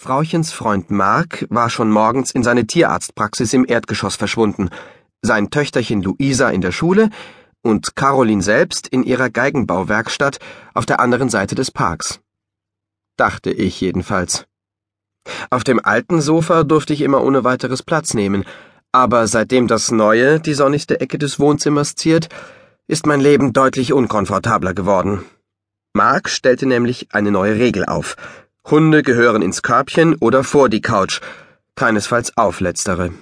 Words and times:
Frauchens 0.00 0.52
Freund 0.52 0.92
Mark 0.92 1.44
war 1.50 1.68
schon 1.68 1.90
morgens 1.90 2.30
in 2.30 2.44
seine 2.44 2.68
Tierarztpraxis 2.68 3.52
im 3.52 3.66
Erdgeschoss 3.68 4.14
verschwunden, 4.14 4.70
sein 5.22 5.50
Töchterchen 5.50 6.02
Luisa 6.02 6.50
in 6.50 6.60
der 6.60 6.70
Schule 6.70 7.10
und 7.62 7.96
Caroline 7.96 8.40
selbst 8.40 8.86
in 8.86 9.02
ihrer 9.02 9.28
Geigenbauwerkstatt 9.28 10.38
auf 10.72 10.86
der 10.86 11.00
anderen 11.00 11.30
Seite 11.30 11.56
des 11.56 11.72
Parks. 11.72 12.20
Dachte 13.16 13.50
ich 13.50 13.80
jedenfalls. 13.80 14.46
Auf 15.50 15.64
dem 15.64 15.84
alten 15.84 16.20
Sofa 16.20 16.62
durfte 16.62 16.92
ich 16.92 17.00
immer 17.00 17.24
ohne 17.24 17.42
weiteres 17.42 17.82
Platz 17.82 18.14
nehmen, 18.14 18.44
aber 18.92 19.26
seitdem 19.26 19.66
das 19.66 19.90
neue 19.90 20.38
die 20.38 20.54
sonnigste 20.54 21.00
Ecke 21.00 21.18
des 21.18 21.40
Wohnzimmers 21.40 21.96
ziert, 21.96 22.28
ist 22.86 23.04
mein 23.04 23.20
Leben 23.20 23.52
deutlich 23.52 23.92
unkomfortabler 23.92 24.74
geworden. 24.74 25.24
Mark 25.92 26.28
stellte 26.28 26.66
nämlich 26.66 27.08
eine 27.10 27.32
neue 27.32 27.56
Regel 27.56 27.84
auf, 27.84 28.14
Hunde 28.70 29.02
gehören 29.02 29.40
ins 29.40 29.62
Körbchen 29.62 30.16
oder 30.16 30.44
vor 30.44 30.68
die 30.68 30.82
Couch, 30.82 31.20
keinesfalls 31.74 32.36
auf 32.36 32.60
letztere. 32.60 33.12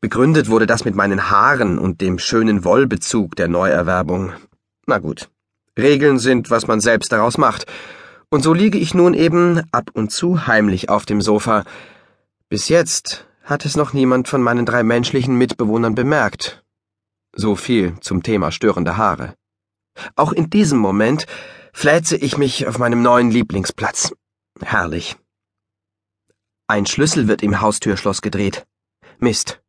Begründet 0.00 0.48
wurde 0.48 0.68
das 0.68 0.84
mit 0.84 0.94
meinen 0.94 1.30
Haaren 1.30 1.80
und 1.80 2.00
dem 2.00 2.20
schönen 2.20 2.62
Wollbezug 2.62 3.34
der 3.34 3.48
Neuerwerbung. 3.48 4.34
Na 4.86 4.98
gut. 4.98 5.30
Regeln 5.76 6.20
sind, 6.20 6.50
was 6.50 6.68
man 6.68 6.80
selbst 6.80 7.10
daraus 7.10 7.38
macht. 7.38 7.66
Und 8.30 8.44
so 8.44 8.54
liege 8.54 8.78
ich 8.78 8.94
nun 8.94 9.14
eben 9.14 9.62
ab 9.72 9.90
und 9.94 10.12
zu 10.12 10.46
heimlich 10.46 10.88
auf 10.88 11.06
dem 11.06 11.20
Sofa. 11.20 11.64
Bis 12.48 12.68
jetzt 12.68 13.26
hat 13.42 13.64
es 13.64 13.76
noch 13.76 13.92
niemand 13.92 14.28
von 14.28 14.42
meinen 14.42 14.64
drei 14.64 14.84
menschlichen 14.84 15.34
Mitbewohnern 15.34 15.96
bemerkt. 15.96 16.62
So 17.34 17.56
viel 17.56 17.94
zum 18.00 18.22
Thema 18.22 18.52
störende 18.52 18.96
Haare. 18.96 19.34
Auch 20.14 20.32
in 20.32 20.50
diesem 20.50 20.78
Moment 20.78 21.26
fläze 21.72 22.16
ich 22.16 22.38
mich 22.38 22.68
auf 22.68 22.78
meinem 22.78 23.02
neuen 23.02 23.32
Lieblingsplatz. 23.32 24.12
Herrlich. 24.60 25.16
Ein 26.66 26.86
Schlüssel 26.86 27.28
wird 27.28 27.42
im 27.42 27.60
Haustürschloss 27.60 28.22
gedreht. 28.22 28.66
Mist. 29.18 29.62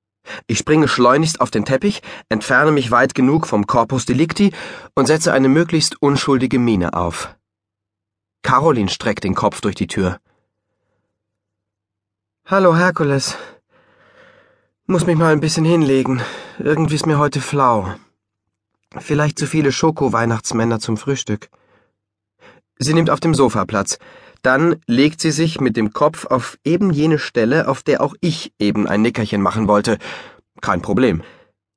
Ich 0.48 0.59
springe 0.59 0.87
schleunigst 0.87 1.41
auf 1.41 1.49
den 1.51 1.65
Teppich, 1.65 2.01
entferne 2.27 2.71
mich 2.71 2.91
weit 2.91 3.15
genug 3.15 3.48
vom 3.48 3.68
Corpus 3.68 4.05
Delicti 4.05 4.54
und 4.96 5.05
setze 5.05 5.34
eine 5.34 5.48
möglichst 5.48 6.01
unschuldige 6.01 6.59
Miene 6.59 6.93
auf. 6.93 7.35
Caroline 8.43 8.90
streckt 8.90 9.23
den 9.23 9.35
Kopf 9.35 9.62
durch 9.62 9.76
die 9.76 9.87
Tür. 9.87 10.20
Hallo, 12.46 12.76
Herkules. 12.76 13.37
Muss 14.85 15.05
mich 15.05 15.18
mal 15.18 15.31
ein 15.31 15.40
bisschen 15.40 15.65
hinlegen. 15.65 16.21
Irgendwie 16.57 16.96
ist 16.96 17.05
mir 17.05 17.20
heute 17.20 17.41
flau. 17.41 17.93
Vielleicht 18.98 19.37
zu 19.37 19.46
viele 19.46 19.71
Schoko-Weihnachtsmänner 19.71 20.79
zum 20.79 20.98
Frühstück. 20.98 21.49
Sie 22.79 22.93
nimmt 22.93 23.09
auf 23.09 23.20
dem 23.20 23.35
Sofa 23.35 23.65
Platz. 23.65 23.99
Dann 24.41 24.77
legt 24.87 25.21
sie 25.21 25.32
sich 25.32 25.59
mit 25.59 25.76
dem 25.76 25.91
Kopf 25.91 26.26
auf 26.26 26.57
eben 26.63 26.91
jene 26.91 27.20
Stelle, 27.20 27.68
auf 27.68 27.84
der 27.84 28.01
auch 28.01 28.15
ich 28.21 28.54
eben 28.59 28.87
ein 28.87 29.01
Nickerchen 29.01 29.41
machen 29.41 29.68
wollte. 29.68 29.98
Kein 30.62 30.81
Problem. 30.81 31.23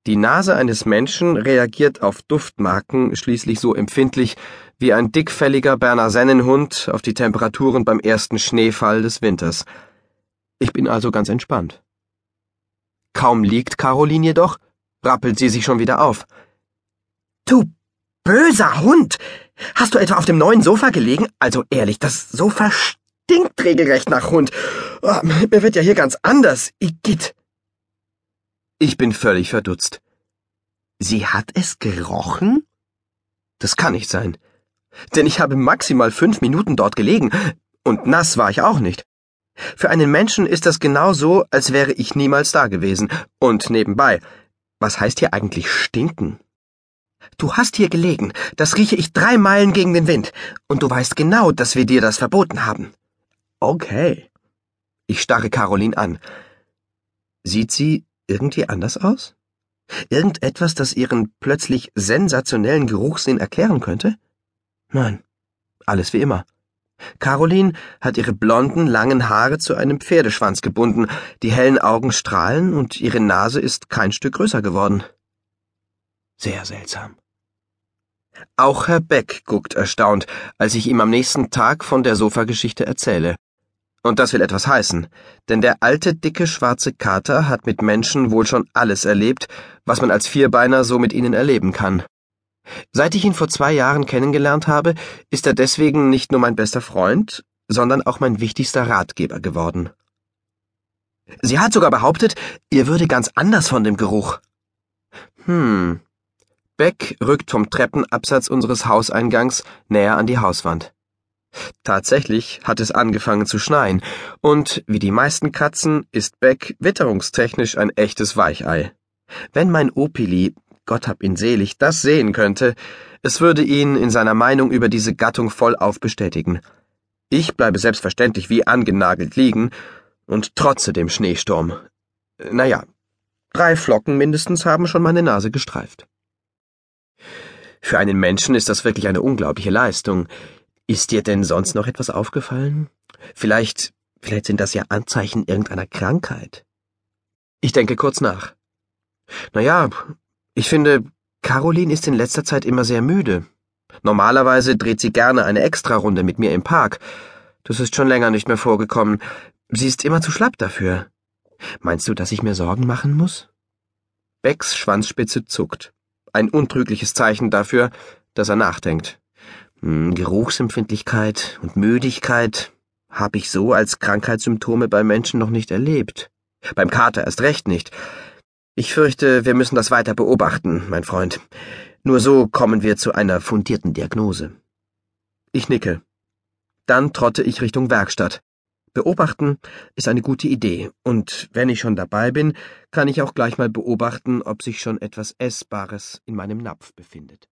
Die 0.06 0.16
Nase 0.16 0.56
eines 0.56 0.84
Menschen 0.84 1.36
reagiert 1.36 2.02
auf 2.02 2.22
Duftmarken 2.22 3.14
schließlich 3.14 3.60
so 3.60 3.74
empfindlich 3.74 4.36
wie 4.78 4.92
ein 4.92 5.12
dickfälliger 5.12 5.77
Berner 5.77 6.10
Sennenhund 6.10 6.91
auf 6.92 7.02
die 7.02 7.14
Temperaturen 7.14 7.84
beim 7.84 8.00
ersten 8.00 8.41
Schneefall 8.41 9.02
des 9.02 9.22
Winters. 9.22 9.64
Ich 10.58 10.72
bin 10.72 10.88
also 10.88 11.12
ganz 11.12 11.28
entspannt. 11.28 11.82
Kaum 13.12 13.44
liegt 13.44 13.78
Caroline 13.78 14.26
jedoch, 14.26 14.58
rappelt 15.04 15.38
sie 15.38 15.48
sich 15.48 15.64
schon 15.64 15.78
wieder 15.78 16.00
auf. 16.00 16.24
Du 17.44 17.64
böser 18.25 18.81
Hund! 18.83 19.19
Hast 19.75 19.95
du 19.95 19.98
etwa 19.98 20.17
auf 20.17 20.25
dem 20.25 20.39
neuen 20.39 20.62
Sofa 20.62 20.91
gelegen? 20.91 21.28
Also 21.39 21.65
ehrlich, 21.70 21.98
das 21.98 22.31
Sofa 22.31 22.70
stinkt 22.70 23.62
regelrecht 23.62 24.09
nach 24.09 24.31
Hund. 24.31 24.51
Oh, 25.03 25.20
mir 25.23 25.62
wird 25.62 25.77
ja 25.77 25.83
hier 25.83 25.95
ganz 25.95 26.17
anders. 26.23 26.70
Igitt. 26.78 27.34
Ich 28.78 28.97
bin 28.97 29.12
völlig 29.12 29.50
verdutzt. 29.50 30.00
Sie 30.98 31.27
hat 31.27 31.50
es 31.55 31.78
gerochen? 31.78 32.66
Das 33.59 33.77
kann 33.77 33.93
nicht 33.93 34.11
sein. 34.11 34.37
Denn 35.15 35.27
ich 35.27 35.41
habe 35.41 35.56
maximal 35.56 36.11
fünf 36.11 36.41
Minuten 36.41 36.77
dort 36.77 36.97
gelegen, 36.97 37.31
und 37.84 38.06
nass 38.06 38.37
war 38.37 38.50
ich 38.50 38.61
auch 38.61 38.78
nicht. 38.78 39.05
Für 39.55 39.91
einen 39.91 40.11
Menschen 40.11 40.47
ist 40.47 40.66
das 40.66 40.81
genau 40.81 41.12
so, 41.12 41.44
als 41.50 41.72
wäre 41.72 41.93
ich 41.93 42.15
niemals 42.15 42.53
da 42.53 42.69
gewesen. 42.69 43.11
Und 43.38 43.71
nebenbei, 43.71 44.21
was 44.81 45.00
heißt 45.00 45.19
hier 45.19 45.34
eigentlich 45.34 45.71
stinken? 45.71 46.38
Du 47.38 47.55
hast 47.55 47.77
hier 47.77 47.88
gelegen, 47.88 48.33
das 48.56 48.77
rieche 48.77 48.97
ich 48.97 49.12
drei 49.12 49.38
Meilen 49.38 49.72
gegen 49.72 49.94
den 49.94 50.06
Wind, 50.06 50.33
und 50.69 50.83
du 50.83 50.91
weißt 50.91 51.16
genau, 51.16 51.53
dass 51.53 51.75
wir 51.75 51.87
dir 51.87 52.00
das 52.00 52.19
verboten 52.19 52.66
haben. 52.66 52.94
Okay. 53.60 54.31
Ich 55.06 55.21
starre 55.21 55.50
Caroline 55.50 55.97
an. 55.97 56.19
Sieht 57.44 57.71
sie 57.71 58.05
irgendwie 58.27 58.69
anders 58.69 58.97
aus? 58.97 59.34
Irgendetwas, 60.09 60.75
das 60.75 60.94
ihren 60.94 61.32
plötzlich 61.41 61.91
sensationellen 61.94 62.87
Geruchssinn 62.87 63.38
erklären 63.38 63.81
könnte? 63.81 64.16
Nein, 64.91 65.22
alles 65.87 66.12
wie 66.12 66.21
immer. 66.21 66.44
Caroline 67.19 67.72
hat 68.00 68.16
ihre 68.16 68.32
blonden, 68.32 68.87
langen 68.87 69.28
Haare 69.28 69.59
zu 69.59 69.75
einem 69.75 70.00
Pferdeschwanz 70.00 70.62
gebunden, 70.62 71.09
die 71.43 71.50
hellen 71.50 71.78
Augen 71.78 72.12
strahlen 72.12 72.75
und 72.75 73.00
ihre 73.00 73.21
Nase 73.21 73.61
ist 73.61 73.91
kein 73.91 74.12
Stück 74.12 74.34
größer 74.34 74.62
geworden. 74.62 75.03
Sehr 76.42 76.64
seltsam. 76.64 77.14
Auch 78.56 78.88
Herr 78.88 78.98
Beck 78.98 79.44
guckt 79.44 79.75
erstaunt, 79.75 80.26
als 80.58 80.75
ich 80.75 80.88
ihm 80.88 81.00
am 81.00 81.08
nächsten 81.08 81.50
Tag 81.50 81.84
von 81.84 82.03
der 82.03 82.16
Sofageschichte 82.16 82.84
erzähle. 82.84 83.36
Und 84.03 84.19
das 84.19 84.32
will 84.32 84.41
etwas 84.41 84.66
heißen, 84.66 85.06
denn 85.48 85.60
der 85.60 85.76
alte, 85.84 86.16
dicke, 86.16 86.48
schwarze 86.48 86.92
Kater 86.92 87.48
hat 87.48 87.66
mit 87.66 87.81
Menschen 87.81 88.32
wohl 88.32 88.44
schon 88.44 88.69
alles 88.72 89.04
erlebt, 89.04 89.47
was 89.84 90.00
man 90.00 90.10
als 90.10 90.26
Vierbeiner 90.26 90.82
so 90.82 90.98
mit 90.98 91.12
ihnen 91.12 91.32
erleben 91.32 91.72
kann. 91.72 92.02
Seit 92.91 93.14
ich 93.14 93.25
ihn 93.25 93.34
vor 93.34 93.47
zwei 93.47 93.70
Jahren 93.70 94.06
kennengelernt 94.06 94.66
habe, 94.66 94.97
ist 95.31 95.47
er 95.47 95.54
deswegen 95.54 96.10
nicht 96.10 96.32
nur 96.32 96.41
mein 96.41 96.56
bester 96.56 96.81
Freund, 96.81 97.44
sondern 97.69 98.02
auch 98.02 98.19
mein 98.19 98.41
wichtigster 98.41 98.88
Ratgeber 98.88 99.38
geworden. 99.38 99.91
Sie 101.41 101.60
hat 101.60 101.72
sogar 101.72 101.92
behauptet, 101.92 102.34
ihr 102.69 102.88
würde 102.88 103.06
ganz 103.06 103.31
anders 103.36 103.69
von 103.69 103.84
dem 103.84 103.97
Geruch. 103.97 104.41
Hm, 105.44 106.00
Beck 106.82 107.16
rückt 107.22 107.53
vom 107.53 107.70
Treppenabsatz 107.70 108.48
unseres 108.48 108.87
Hauseingangs 108.87 109.62
näher 109.87 110.16
an 110.16 110.26
die 110.26 110.38
Hauswand. 110.38 110.93
Tatsächlich 111.84 112.60
hat 112.65 112.81
es 112.81 112.91
angefangen 112.91 113.47
zu 113.47 113.60
schneien, 113.60 114.03
und 114.41 114.82
wie 114.88 114.98
die 114.98 115.12
meisten 115.12 115.53
Katzen 115.53 116.09
ist 116.10 116.41
Beck 116.41 116.75
witterungstechnisch 116.81 117.78
ein 117.78 117.91
echtes 117.91 118.37
Weichei. 118.37 118.91
Wenn 119.53 119.70
mein 119.70 119.93
Opili, 119.93 120.56
Gott 120.84 121.06
hab 121.06 121.22
ihn 121.22 121.37
selig, 121.37 121.78
das 121.78 122.03
sehen 122.03 122.32
könnte, 122.32 122.75
es 123.22 123.41
würde 123.41 123.62
ihn 123.62 123.94
in 123.94 124.10
seiner 124.10 124.34
Meinung 124.34 124.72
über 124.72 124.88
diese 124.88 125.14
Gattung 125.14 125.50
vollauf 125.50 126.00
bestätigen. 126.00 126.62
Ich 127.28 127.56
bleibe 127.56 127.78
selbstverständlich 127.78 128.50
wie 128.50 128.66
angenagelt 128.66 129.37
liegen 129.37 129.70
und 130.26 130.56
trotze 130.56 130.93
dem 130.93 131.09
Schneesturm. 131.09 131.75
Naja, 132.50 132.82
drei 133.53 133.76
Flocken 133.76 134.19
mindestens 134.19 134.66
haben 134.66 134.88
schon 134.88 135.03
meine 135.03 135.22
Nase 135.22 135.53
gestreift. 135.53 136.09
Für 137.84 137.98
einen 137.98 138.16
Menschen 138.16 138.54
ist 138.54 138.69
das 138.69 138.84
wirklich 138.84 139.09
eine 139.09 139.20
unglaubliche 139.20 139.70
Leistung. 139.70 140.28
Ist 140.87 141.10
dir 141.10 141.22
denn 141.22 141.43
sonst 141.43 141.75
noch 141.75 141.88
etwas 141.88 142.10
aufgefallen? 142.10 142.88
Vielleicht, 143.34 143.93
vielleicht 144.22 144.47
sind 144.47 144.60
das 144.60 144.72
ja 144.72 144.84
Anzeichen 144.88 145.44
irgendeiner 145.44 145.87
Krankheit. 145.87 146.65
Ich 147.60 147.72
denke 147.72 147.97
kurz 147.97 148.20
nach. 148.20 148.54
Naja, 149.53 149.91
ich 150.54 150.69
finde, 150.69 151.04
Caroline 151.43 151.93
ist 151.93 152.06
in 152.06 152.15
letzter 152.15 152.44
Zeit 152.44 152.65
immer 152.65 152.84
sehr 152.84 153.03
müde. 153.03 153.47
Normalerweise 154.03 154.76
dreht 154.76 155.00
sie 155.00 155.12
gerne 155.12 155.44
eine 155.44 155.62
Extrarunde 155.62 156.22
mit 156.22 156.38
mir 156.38 156.53
im 156.53 156.62
Park. 156.62 157.00
Das 157.64 157.81
ist 157.81 157.97
schon 157.97 158.09
länger 158.09 158.31
nicht 158.31 158.49
mehr 158.49 158.56
vorgekommen. 158.56 159.20
Sie 159.69 159.88
ist 159.88 160.04
immer 160.04 160.20
zu 160.20 160.31
schlapp 160.31 160.56
dafür. 160.56 161.08
Meinst 161.81 162.06
du, 162.08 162.14
dass 162.14 162.32
ich 162.32 162.43
mir 162.43 162.55
Sorgen 162.55 162.87
machen 162.87 163.12
muss? 163.17 163.49
Becks 164.40 164.76
Schwanzspitze 164.76 165.44
zuckt 165.44 165.93
ein 166.32 166.49
untrügliches 166.49 167.14
Zeichen 167.14 167.50
dafür, 167.50 167.90
dass 168.34 168.49
er 168.49 168.56
nachdenkt. 168.56 169.20
Hm, 169.81 170.14
Geruchsempfindlichkeit 170.14 171.58
und 171.62 171.76
Müdigkeit 171.76 172.73
habe 173.11 173.38
ich 173.38 173.50
so 173.50 173.73
als 173.73 173.99
Krankheitssymptome 173.99 174.88
bei 174.88 175.05
Menschen 175.05 175.38
noch 175.38 175.50
nicht 175.50 175.70
erlebt. 175.70 176.31
Beim 176.75 176.90
Kater 176.90 177.25
erst 177.25 177.43
recht 177.43 177.69
nicht. 177.69 177.90
Ich 178.75 178.94
fürchte, 178.94 179.44
wir 179.44 179.55
müssen 179.55 179.75
das 179.75 179.90
weiter 179.90 180.14
beobachten, 180.14 180.84
mein 180.88 181.05
Freund. 181.05 181.40
Nur 182.05 182.20
so 182.20 182.46
kommen 182.46 182.82
wir 182.82 182.96
zu 182.96 183.12
einer 183.12 183.40
fundierten 183.40 183.93
Diagnose. 183.93 184.52
Ich 185.52 185.69
nicke. 185.69 186.00
Dann 186.87 187.12
trotte 187.12 187.43
ich 187.43 187.61
Richtung 187.61 187.90
Werkstatt. 187.90 188.43
Beobachten 188.94 189.59
ist 189.97 190.09
eine 190.09 190.21
gute 190.21 190.49
Idee, 190.49 190.91
und 191.03 191.49
wenn 191.53 191.71
ich 191.71 191.81
schon 191.81 191.97
dabei 191.97 192.31
bin, 192.31 192.53
kann 192.91 193.09
ich 193.09 193.23
auch 193.23 193.33
gleich 193.33 193.56
mal 193.56 193.71
beobachten, 193.71 194.43
ob 194.43 194.62
sich 194.62 194.81
schon 194.81 195.00
etwas 195.00 195.35
Essbares 195.39 196.21
in 196.27 196.35
meinem 196.35 196.59
Napf 196.59 196.93
befindet. 196.94 197.49